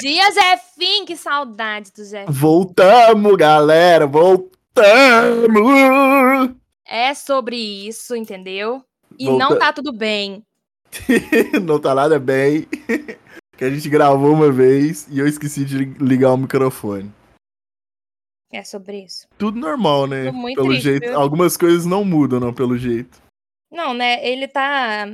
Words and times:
dia, 0.00 0.30
Zefim! 0.32 1.04
Que 1.04 1.16
saudade 1.16 1.90
do 1.92 2.04
Zefim. 2.04 2.30
Voltamos, 2.32 3.36
galera! 3.36 4.06
Voltamos! 4.06 4.48
É 6.86 7.12
sobre 7.14 7.56
isso, 7.56 8.16
entendeu? 8.16 8.82
E 9.18 9.26
Volta- 9.26 9.44
não 9.44 9.58
tá 9.58 9.72
tudo 9.72 9.92
bem. 9.92 10.42
Não 11.64 11.78
tá 11.78 11.94
nada 11.94 12.18
bem. 12.18 12.66
Que 13.58 13.64
a 13.64 13.70
gente 13.70 13.88
gravou 13.88 14.32
uma 14.32 14.52
vez 14.52 15.08
e 15.10 15.18
eu 15.18 15.26
esqueci 15.26 15.64
de 15.64 15.78
li- 15.78 15.96
ligar 16.00 16.32
o 16.32 16.36
microfone. 16.36 17.12
É 18.52 18.62
sobre 18.62 19.02
isso. 19.04 19.26
Tudo 19.36 19.58
normal, 19.58 20.06
né? 20.06 20.30
Muito 20.30 20.54
pelo 20.54 20.68
triste, 20.68 20.84
jeito. 20.84 21.08
viu? 21.08 21.18
Algumas 21.18 21.56
coisas 21.56 21.84
não 21.84 22.04
mudam, 22.04 22.38
não, 22.38 22.54
pelo 22.54 22.78
jeito. 22.78 23.20
Não, 23.68 23.92
né? 23.92 24.24
Ele 24.24 24.46
tá. 24.46 25.08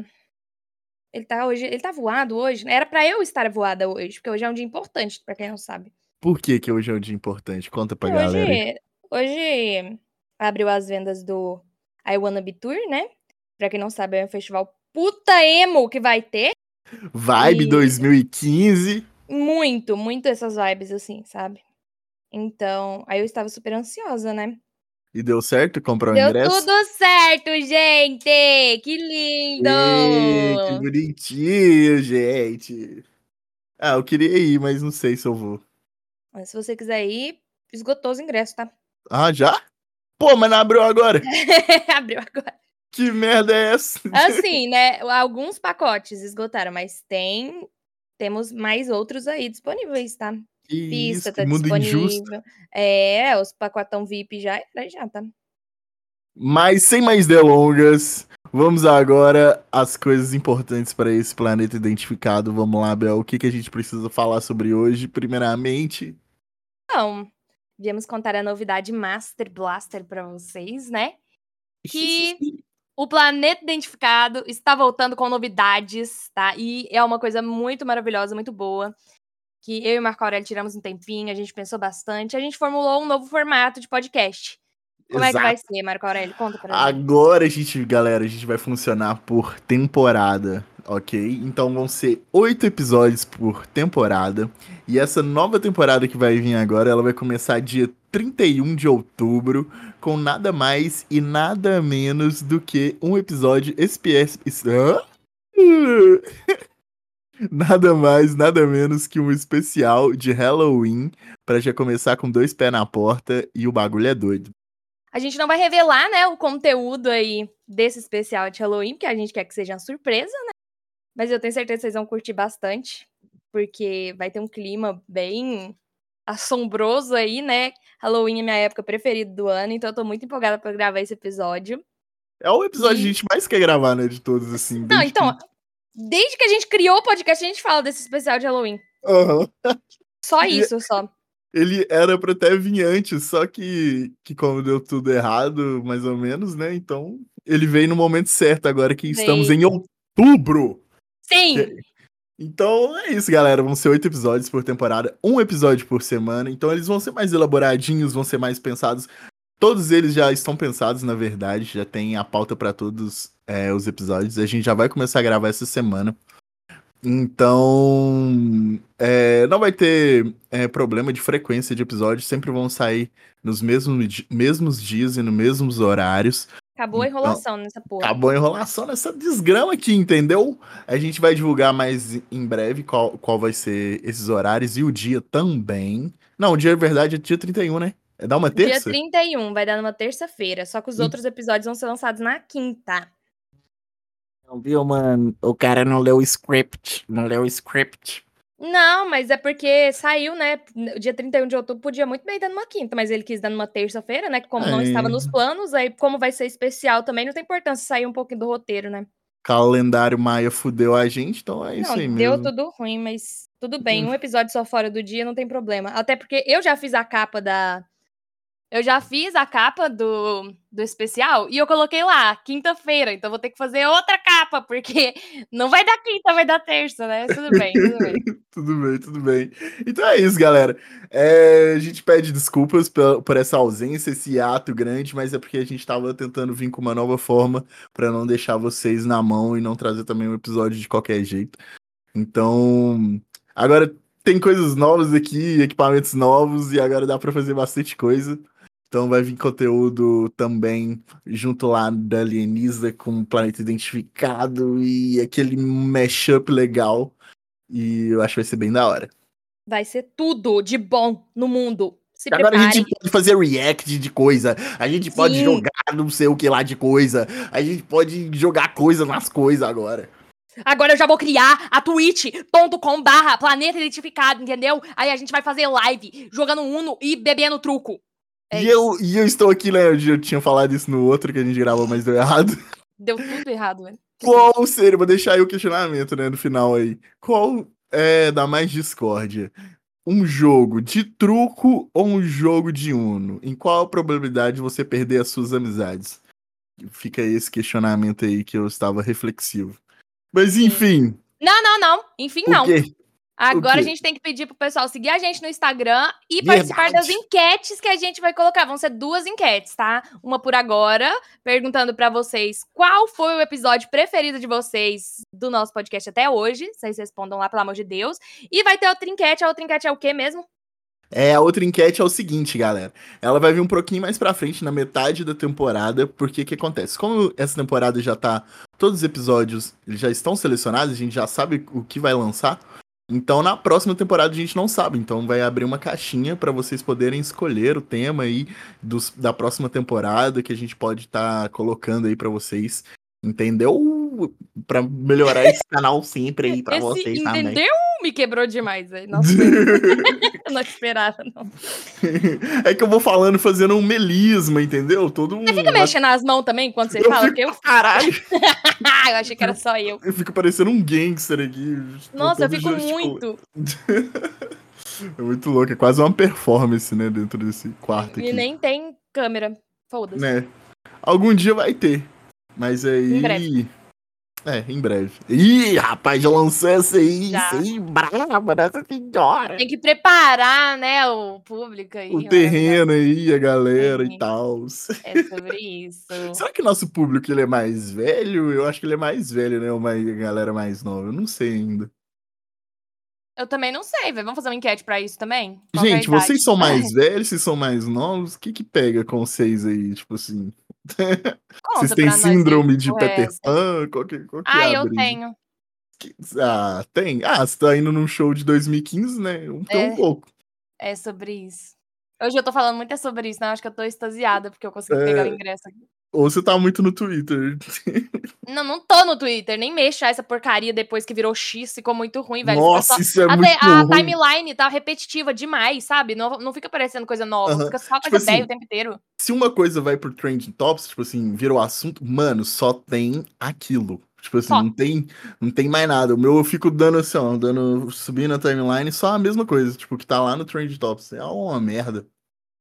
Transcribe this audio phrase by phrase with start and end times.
[1.14, 1.64] Ele tá hoje.
[1.64, 2.64] Ele tá voado hoje.
[2.64, 2.72] né?
[2.74, 5.56] Era pra eu estar voada hoje, porque hoje é um dia importante, pra quem não
[5.56, 5.92] sabe.
[6.20, 7.70] Por que, que hoje é um dia importante?
[7.70, 8.50] Conta pra galera.
[8.50, 8.76] aí.
[9.10, 9.32] Hoje,
[9.80, 9.98] hoje
[10.38, 11.60] abriu as vendas do
[12.06, 13.08] I Wanna Be Tour, né?
[13.56, 16.50] Pra quem não sabe, é um festival puta emo que vai ter.
[17.12, 19.06] Vibe E- 2015.
[19.28, 21.60] Muito, muito essas vibes, assim, sabe?
[22.32, 24.56] Então, aí eu estava super ansiosa, né?
[25.14, 26.58] E deu certo comprar o Deu ingresso?
[26.58, 28.80] tudo certo, gente!
[28.82, 29.68] Que lindo!
[29.68, 33.04] Ê, que bonitinho, gente.
[33.78, 35.62] Ah, eu queria ir, mas não sei se eu vou.
[36.32, 37.38] Mas se você quiser ir,
[37.72, 38.68] esgotou os ingressos, tá?
[39.08, 39.62] Ah, já?
[40.18, 41.22] Pô, mas não abriu agora.
[41.94, 42.58] Abriu agora.
[42.90, 44.00] Que merda é essa?
[44.12, 45.00] Assim, né?
[45.00, 47.68] Alguns pacotes esgotaram, mas tem.
[48.18, 50.36] Temos mais outros aí disponíveis, tá?
[50.68, 52.00] Que Pista isso, tá mundo disponível.
[52.00, 52.42] injusto.
[52.72, 55.22] É, os pacotão VIP já era, já, tá?
[56.36, 62.52] Mas sem mais delongas, vamos agora às coisas importantes para esse planeta identificado.
[62.52, 63.18] Vamos lá, Bel.
[63.20, 65.06] O que, que a gente precisa falar sobre hoje?
[65.06, 66.16] Primeiramente,
[66.90, 67.30] Então,
[67.78, 71.14] viemos contar a novidade Master Blaster pra vocês, né?
[71.86, 72.36] Que
[72.96, 76.54] o planeta identificado está voltando com novidades, tá?
[76.56, 78.94] E é uma coisa muito maravilhosa, muito boa.
[79.64, 82.58] Que eu e o Marco Aurélio tiramos um tempinho, a gente pensou bastante, a gente
[82.58, 84.58] formulou um novo formato de podcast.
[85.10, 86.34] Como é que vai ser, Marco Aurélio?
[86.34, 87.00] Conta pra gente.
[87.00, 91.40] Agora a gente, galera, a gente vai funcionar por temporada, ok?
[91.42, 94.50] Então vão ser oito episódios por temporada.
[94.86, 99.70] E essa nova temporada que vai vir agora, ela vai começar dia 31 de outubro,
[99.98, 104.38] com nada mais e nada menos do que um episódio SPS.
[104.66, 105.00] Hã?
[107.50, 111.10] Nada mais, nada menos que um especial de Halloween,
[111.44, 114.50] pra já começar com dois pés na porta e o bagulho é doido.
[115.12, 119.14] A gente não vai revelar, né, o conteúdo aí desse especial de Halloween, porque a
[119.14, 120.50] gente quer que seja uma surpresa, né?
[121.16, 123.06] Mas eu tenho certeza que vocês vão curtir bastante,
[123.52, 125.76] porque vai ter um clima bem
[126.26, 127.72] assombroso aí, né?
[128.00, 131.14] Halloween é minha época preferida do ano, então eu tô muito empolgada pra gravar esse
[131.14, 131.84] episódio.
[132.42, 134.84] É o episódio que E- a gente mais quer gravar, né, de todos, assim.
[134.90, 135.36] Não, então,
[135.94, 138.80] desde que a gente criou o podcast, a gente fala desse especial de Halloween.
[139.06, 139.48] Aham.
[140.24, 141.08] Só isso, só.
[141.52, 146.16] Ele era pra até vir antes, só que, que como deu tudo errado, mais ou
[146.16, 149.60] menos, né, então ele veio no momento certo, agora que estamos Veio.
[149.60, 150.82] em outubro.
[151.22, 151.76] Sim!
[152.38, 153.62] Então é isso, galera.
[153.62, 156.50] Vão ser oito episódios por temporada, um episódio por semana.
[156.50, 159.08] Então eles vão ser mais elaboradinhos, vão ser mais pensados.
[159.64, 161.64] Todos eles já estão pensados, na verdade.
[161.64, 164.38] Já tem a pauta pra todos é, os episódios.
[164.38, 166.14] A gente já vai começar a gravar essa semana.
[167.02, 172.26] Então, é, não vai ter é, problema de frequência de episódios.
[172.26, 173.10] Sempre vão sair
[173.42, 176.46] nos mesmos, mesmos dias e nos mesmos horários.
[176.76, 178.04] Acabou a Então, enrolação nessa porra.
[178.04, 180.58] Acabou a enrolação nessa desgrama aqui, entendeu?
[180.86, 184.92] A gente vai divulgar mais em breve qual, qual vai ser esses horários e o
[184.92, 186.12] dia também.
[186.38, 187.94] Não, o dia, na verdade, é dia 31, né?
[188.18, 188.90] É dar uma Dia terça?
[188.90, 190.64] 31, vai dar numa terça-feira.
[190.64, 191.04] Só que os Hum.
[191.04, 193.08] outros episódios vão ser lançados na quinta.
[194.46, 195.34] Não viu, mano?
[195.42, 197.04] O cara não leu o script.
[197.08, 198.24] Não leu o script.
[198.58, 200.60] Não, mas é porque saiu, né?
[200.96, 203.50] O dia 31 de outubro podia muito bem dar numa quinta, mas ele quis dar
[203.50, 204.40] numa terça-feira, né?
[204.40, 204.84] Que como não É.
[204.84, 208.40] estava nos planos, aí como vai ser especial também, não tem importância sair um pouquinho
[208.40, 209.06] do roteiro, né?
[209.42, 212.44] Calendário Maia fudeu a gente, então é isso não, aí deu mesmo.
[212.44, 214.06] tudo ruim, mas tudo bem.
[214.06, 215.90] Um episódio só fora do dia não tem problema.
[215.90, 217.84] Até porque eu já fiz a capa da.
[218.74, 223.12] Eu já fiz a capa do, do especial e eu coloquei lá, quinta-feira.
[223.12, 225.14] Então vou ter que fazer outra capa, porque
[225.52, 227.28] não vai dar quinta, vai dar terça, né?
[227.28, 228.14] Tudo bem, tudo bem.
[228.54, 229.50] Tudo bem, tudo bem.
[229.84, 230.76] Então é isso, galera.
[231.10, 235.58] É, a gente pede desculpas por, por essa ausência, esse ato grande, mas é porque
[235.58, 239.58] a gente tava tentando vir com uma nova forma pra não deixar vocês na mão
[239.58, 241.58] e não trazer também um episódio de qualquer jeito.
[242.14, 243.20] Então,
[243.56, 243.92] agora
[244.24, 248.38] tem coisas novas aqui, equipamentos novos e agora dá pra fazer bastante coisa.
[248.94, 255.56] Então vai vir conteúdo também junto lá da Alienisa com o Planeta Identificado e aquele
[255.56, 257.12] mashup legal.
[257.68, 259.10] E eu acho que vai ser bem da hora.
[259.68, 261.98] Vai ser tudo de bom no mundo.
[262.14, 265.44] Se Agora a gente pode fazer react de coisa, a gente pode Sim.
[265.44, 269.68] jogar não sei o que lá de coisa, a gente pode jogar coisa nas coisas
[269.68, 270.08] agora.
[270.64, 274.80] Agora eu já vou criar a twitch.com barra planeta identificado, entendeu?
[274.94, 278.00] Aí a gente vai fazer live, jogando Uno e bebendo truco.
[278.50, 279.80] É e, eu, e eu estou aqui, né?
[279.88, 282.52] Eu tinha falado isso no outro que a gente gravou, mas deu errado.
[282.96, 283.98] Deu tudo errado, velho.
[284.22, 286.96] Qual seria, vou deixar aí o questionamento, né, no final aí.
[287.20, 289.52] Qual é da mais discórdia?
[290.06, 293.40] Um jogo de truco ou um jogo de Uno?
[293.42, 296.20] Em qual a probabilidade de você perder as suas amizades?
[296.90, 299.76] Fica esse questionamento aí que eu estava reflexivo.
[300.32, 301.18] Mas enfim.
[301.40, 302.04] Não, não, não.
[302.18, 302.64] Enfim, não.
[303.36, 306.68] Agora a gente tem que pedir pro pessoal seguir a gente no Instagram e Verdade.
[306.68, 308.64] participar das enquetes que a gente vai colocar.
[308.64, 310.02] Vão ser duas enquetes, tá?
[310.22, 315.72] Uma por agora, perguntando para vocês qual foi o episódio preferido de vocês do nosso
[315.72, 316.70] podcast até hoje.
[316.74, 318.18] Vocês respondam lá, pelo amor de Deus.
[318.50, 319.42] E vai ter outra enquete.
[319.42, 320.44] A outra enquete é o quê mesmo?
[321.10, 322.92] É, a outra enquete é o seguinte, galera.
[323.20, 326.54] Ela vai vir um pouquinho mais pra frente, na metade da temporada, porque o que
[326.54, 326.98] acontece?
[326.98, 328.44] Como essa temporada já tá.
[328.78, 332.58] Todos os episódios já estão selecionados, a gente já sabe o que vai lançar.
[333.10, 336.82] Então na próxima temporada a gente não sabe, então vai abrir uma caixinha para vocês
[336.82, 338.48] poderem escolher o tema aí
[338.82, 342.82] dos, da próxima temporada que a gente pode estar tá colocando aí para vocês,
[343.22, 344.34] entendeu?
[344.66, 347.24] Para melhorar esse canal sempre aí para vocês entendeu?
[347.24, 347.42] também.
[347.42, 347.83] Entendeu?
[348.04, 349.10] Me quebrou demais, velho.
[349.10, 351.50] Nossa, eu não esperava não.
[352.62, 355.08] É que eu vou falando fazendo um melisma, entendeu?
[355.08, 355.46] Todo um...
[355.46, 357.34] Você fica mexendo as mãos também quando você eu fala fico...
[357.34, 358.12] que eu caralho.
[359.08, 359.98] eu achei que era só eu.
[360.04, 361.78] Eu fico parecendo um gangster aqui.
[362.12, 363.38] Nossa, eu fico muito.
[365.18, 368.28] é muito louco, é quase uma performance, né, dentro desse quarto aqui.
[368.28, 369.56] E nem tem câmera.
[369.90, 370.20] Foda-se.
[370.20, 370.44] Né?
[371.00, 372.04] Algum dia vai ter.
[372.54, 373.14] Mas aí.
[373.14, 373.68] Em breve.
[374.46, 375.12] É, em breve.
[375.28, 379.56] Ih, rapaz, já lançou essa aí, isso aí, brava, nessa senhora.
[379.56, 382.14] Tem que preparar, né, o público aí.
[382.14, 384.66] O terreno aí, a galera e tal.
[385.04, 386.06] É sobre isso.
[386.34, 388.52] Será que nosso público ele é mais velho?
[388.52, 391.08] Eu acho que ele é mais velho, né, uma galera mais nova.
[391.08, 391.90] Eu não sei ainda.
[393.36, 394.24] Eu também não sei, velho.
[394.24, 395.60] Vamos fazer uma enquete pra isso também?
[395.74, 398.34] Qual é Gente, vocês são mais velhos, vocês são mais novos?
[398.34, 400.52] O que que pega com vocês aí, tipo assim?
[401.76, 403.88] Vocês têm síndrome de Peter Pan?
[403.90, 405.34] Qual que, qual que ah, é eu tenho.
[406.38, 407.24] Ah, tem?
[407.24, 409.38] Ah, você tá indo num show de 2015, né?
[409.66, 410.28] Tem é, um pouco.
[410.78, 411.74] É sobre isso.
[412.22, 413.48] Hoje eu tô falando muito é sobre isso, né?
[413.48, 415.04] Acho que eu tô extasiada porque eu consegui é...
[415.06, 415.88] pegar o ingresso aqui.
[416.14, 417.58] Ou você tá muito no Twitter.
[418.46, 419.58] Não, não tô no Twitter.
[419.58, 421.72] Nem mexa essa porcaria depois que virou X.
[421.74, 422.60] Ficou muito ruim, velho.
[422.60, 423.00] Nossa, só...
[423.00, 426.14] isso é a, muito a timeline tá repetitiva demais, sabe?
[426.14, 427.54] Não, não fica aparecendo coisa nova.
[427.54, 427.64] Uh -huh.
[427.64, 429.00] Fica só tipo coisa assim, velha o tempo inteiro.
[429.18, 434.00] Se uma coisa vai pro Trending Tops, tipo assim, virou assunto, mano, só tem aquilo.
[434.20, 435.06] Tipo assim, não tem,
[435.40, 436.14] não tem mais nada.
[436.14, 439.76] O meu eu fico dando assim, ó, dando, subindo a timeline, só a mesma coisa,
[439.76, 441.12] tipo, que tá lá no Trend Tops.
[441.12, 442.06] É uma merda.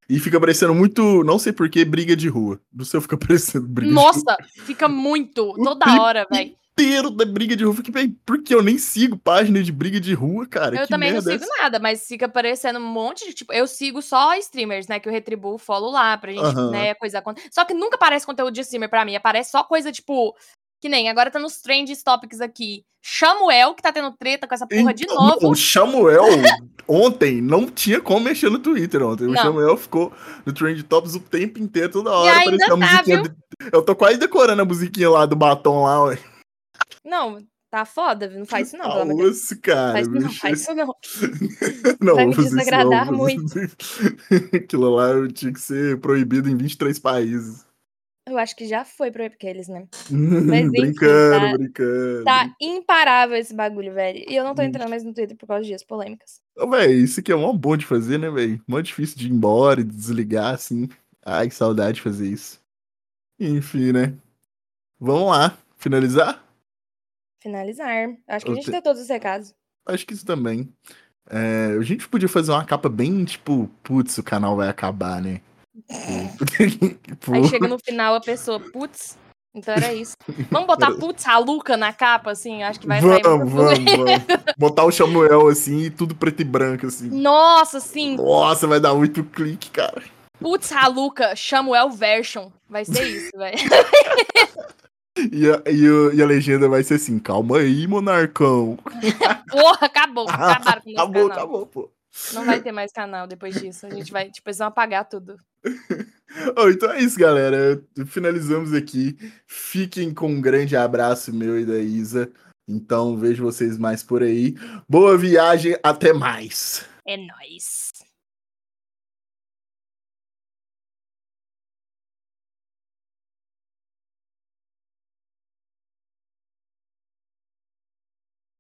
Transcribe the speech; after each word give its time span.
E 0.10 0.20
fica 0.20 0.40
parecendo 0.40 0.74
muito, 0.74 1.24
não 1.24 1.40
sei 1.40 1.54
porquê, 1.54 1.86
briga 1.86 2.16
de 2.16 2.28
rua. 2.28 2.60
Do 2.72 2.86
seu 2.86 3.02
fica 3.02 3.18
parecendo 3.18 3.68
briga 3.68 3.92
Nossa, 3.92 4.20
de 4.20 4.26
rua. 4.26 4.66
fica 4.66 4.90
muito, 4.90 5.54
toda 5.56 6.02
hora, 6.02 6.28
velho. 6.30 6.56
inteiro 6.74 7.10
da 7.10 7.26
briga 7.26 7.56
de 7.56 7.64
rua. 7.64 7.74
Fiquei, 7.76 8.14
porque 8.26 8.54
eu 8.54 8.62
nem 8.62 8.78
sigo 8.78 9.18
página 9.18 9.64
de 9.64 9.72
briga 9.72 10.00
de 10.00 10.14
rua, 10.14 10.46
cara. 10.46 10.76
Eu 10.76 10.88
também 10.88 11.14
não 11.14 11.22
sigo 11.22 11.44
é 11.44 11.62
nada, 11.62 11.80
mas 11.80 12.06
fica 12.08 12.26
aparecendo 12.26 12.80
um 12.80 12.86
monte 12.86 13.26
de 13.26 13.34
tipo. 13.34 13.54
Eu 13.54 13.68
sigo 13.68 14.02
só 14.02 14.36
streamers, 14.36 14.88
né? 14.88 15.00
Que 15.00 15.08
eu 15.08 15.14
retribuo 15.14 15.58
follow 15.58 15.92
lá 15.92 16.18
pra 16.18 16.32
gente, 16.32 16.44
uhum. 16.44 16.72
né? 16.72 16.94
Coisa. 16.96 17.24
Só 17.52 17.64
que 17.64 17.74
nunca 17.74 17.96
aparece 17.96 18.26
conteúdo 18.26 18.54
de 18.54 18.62
streamer 18.62 18.90
pra 18.90 19.06
mim. 19.06 19.16
Aparece 19.16 19.52
só 19.52 19.64
coisa 19.64 19.92
tipo. 19.92 20.36
Que 20.83 20.89
nem, 20.89 21.07
agora 21.07 21.31
tá 21.31 21.39
nos 21.39 21.62
trends 21.62 22.03
topics 22.03 22.41
aqui. 22.41 22.83
Samuel, 23.01 23.74
que 23.74 23.81
tá 23.81 23.89
tendo 23.89 24.12
treta 24.18 24.45
com 24.45 24.53
essa 24.53 24.68
porra 24.68 24.81
então, 24.81 24.94
de 24.94 25.06
novo. 25.07 25.51
O 25.51 25.56
Samuel, 25.56 26.25
ontem, 26.85 27.41
não 27.41 27.68
tinha 27.68 28.01
como 28.01 28.19
mexer 28.19 28.50
no 28.50 28.59
Twitter 28.59 29.01
ontem. 29.01 29.24
Não. 29.24 29.31
O 29.31 29.38
Samuel 29.38 29.77
ficou 29.77 30.12
no 30.45 30.51
Trend 30.51 30.83
Tops 30.83 31.15
o 31.15 31.21
tempo 31.21 31.57
inteiro, 31.57 31.89
toda 31.89 32.12
hora. 32.12 32.38
Ainda 32.38 32.68
tá, 32.68 32.75
musiquinha. 32.75 33.21
De... 33.21 33.33
Eu 33.71 33.81
tô 33.81 33.95
quase 33.95 34.18
decorando 34.18 34.62
a 34.62 34.65
musiquinha 34.65 35.09
lá 35.09 35.25
do 35.25 35.38
batom 35.38 35.85
lá, 35.85 36.03
ué. 36.03 36.19
Não, 37.06 37.38
tá 37.71 37.85
foda, 37.85 38.27
não 38.27 38.45
faz 38.45 38.68
isso 38.68 38.77
não, 38.77 38.89
pelo 38.89 39.01
amor 39.03 39.31
de 39.31 39.56
cara. 39.62 39.94
Faz, 39.94 40.07
não, 40.09 40.30
faz 40.33 40.62
isso 40.63 40.75
não. 40.75 40.94
não 42.01 42.15
Vai 42.15 42.25
me 42.25 42.35
desagradar 42.35 43.09
não, 43.09 43.19
muito. 43.19 43.53
Aquilo 44.54 44.95
lá 44.95 45.13
tinha 45.33 45.54
que 45.54 45.61
ser 45.61 45.97
proibido 46.02 46.49
em 46.49 46.57
23 46.57 46.99
países. 46.99 47.66
Eu 48.25 48.37
acho 48.37 48.56
que 48.56 48.65
já 48.65 48.85
foi 48.85 49.11
pra 49.11 49.30
eles, 49.42 49.68
né? 49.68 49.87
Mas, 50.09 50.11
enfim, 50.65 50.69
brincando, 50.69 51.39
tá, 51.39 51.57
brincando. 51.57 52.23
Tá 52.23 52.56
imparável 52.59 53.35
esse 53.35 53.53
bagulho, 53.53 53.94
velho. 53.94 54.23
E 54.27 54.35
eu 54.35 54.44
não 54.44 54.56
tô 54.56 54.61
entrando 54.61 54.89
mais 54.89 55.03
no 55.03 55.13
Twitter 55.13 55.35
por 55.35 55.45
causa 55.45 55.65
dias 55.65 55.83
polêmicas. 55.83 56.42
Ô, 56.57 56.69
velho, 56.69 56.94
isso 56.94 57.19
aqui 57.19 57.31
é 57.31 57.35
mó 57.35 57.51
bom 57.51 57.75
de 57.75 57.85
fazer, 57.85 58.18
né, 58.18 58.30
velho? 58.30 58.61
Mó 58.65 58.80
difícil 58.80 59.18
de 59.18 59.27
ir 59.27 59.31
embora 59.31 59.81
e 59.81 59.83
desligar, 59.83 60.53
assim. 60.53 60.87
Ai, 61.25 61.49
que 61.49 61.56
saudade 61.56 61.95
de 61.95 62.01
fazer 62.01 62.27
isso. 62.27 62.61
Enfim, 63.39 63.92
né? 63.92 64.13
Vamos 64.99 65.30
lá. 65.30 65.57
Finalizar? 65.75 66.42
Finalizar. 67.42 68.15
Acho 68.25 68.45
que 68.45 68.51
eu 68.51 68.53
a 68.53 68.56
gente 68.56 68.65
te... 68.65 68.71
deu 68.71 68.81
todos 68.81 69.01
os 69.01 69.09
recados. 69.09 69.53
Acho 69.85 70.07
que 70.07 70.13
isso 70.13 70.25
também. 70.25 70.73
É, 71.30 71.75
a 71.77 71.81
gente 71.81 72.07
podia 72.07 72.30
fazer 72.30 72.51
uma 72.51 72.63
capa 72.63 72.87
bem, 72.87 73.25
tipo, 73.25 73.69
putz, 73.83 74.18
o 74.18 74.23
canal 74.23 74.56
vai 74.56 74.69
acabar, 74.69 75.21
né? 75.21 75.42
Aí 77.31 77.47
chega 77.47 77.68
no 77.68 77.80
final 77.80 78.15
a 78.15 78.21
pessoa, 78.21 78.59
putz, 78.59 79.18
então 79.56 79.73
era 79.73 79.94
isso. 79.94 80.15
Vamos 80.49 80.68
botar 80.68 80.92
putz 80.92 81.27
a 81.27 81.37
Luca 81.37 81.77
na 81.77 81.94
capa, 81.94 82.31
assim, 82.31 82.63
acho 82.63 82.80
que 82.80 82.87
vai 82.87 83.01
vamos, 83.01 83.15
sair 83.15 83.23
vamos, 83.23 83.53
vamos. 83.53 84.23
Botar 84.57 84.83
o 84.83 84.92
Samuel 84.92 85.47
assim 85.47 85.83
e 85.83 85.89
tudo 85.89 86.15
preto 86.15 86.42
e 86.42 86.45
branco, 86.45 86.87
assim. 86.87 87.09
Nossa, 87.09 87.80
sim. 87.80 88.15
Nossa, 88.15 88.68
vai 88.68 88.80
dar 88.80 88.94
muito 88.94 89.23
clique, 89.23 89.69
cara. 89.71 90.01
Putz, 90.39 90.71
a 90.71 90.87
Luca, 90.87 91.35
Samuel 91.35 91.89
version. 91.89 92.49
Vai 92.68 92.83
ser 92.85 93.03
isso, 93.07 93.31
velho. 93.37 93.57
E 95.15 95.47
a, 95.47 95.61
e, 95.69 95.85
a, 95.85 96.15
e 96.15 96.21
a 96.23 96.25
legenda 96.25 96.68
vai 96.68 96.83
ser 96.83 96.95
assim: 96.95 97.19
calma 97.19 97.59
aí, 97.59 97.85
monarcão. 97.87 98.77
Porra, 99.49 99.85
acabou. 99.85 100.25
Acabaram 100.30 100.81
com 100.81 100.89
acabou, 100.89 101.30
canal. 101.30 101.31
acabou, 101.31 101.65
pô. 101.68 101.92
Não 102.33 102.45
vai 102.45 102.61
ter 102.61 102.71
mais 102.71 102.92
canal 102.92 103.27
depois 103.27 103.59
disso. 103.59 103.85
A 103.85 103.89
gente 103.92 104.11
vai, 104.11 104.30
tipo, 104.30 104.49
eles 104.49 104.57
vão 104.57 104.68
apagar 104.68 105.07
tudo. 105.07 105.37
oh, 106.58 106.70
então 106.70 106.92
é 106.92 107.02
isso, 107.02 107.18
galera. 107.18 107.82
Finalizamos 108.08 108.74
aqui. 108.74 109.18
Fiquem 109.48 110.14
com 110.14 110.28
um 110.28 110.42
grande 110.42 110.76
abraço 110.76 111.34
meu 111.34 111.60
e 111.60 111.66
da 111.66 111.80
Isa. 111.80 112.32
Então 112.68 113.18
vejo 113.18 113.44
vocês 113.44 113.78
mais 113.78 114.04
por 114.04 114.24
aí. 114.24 114.56
Boa 114.88 115.18
viagem, 115.18 115.78
até 115.84 116.14
mais. 116.14 116.86
É 117.06 117.18
nóis. 117.18 117.93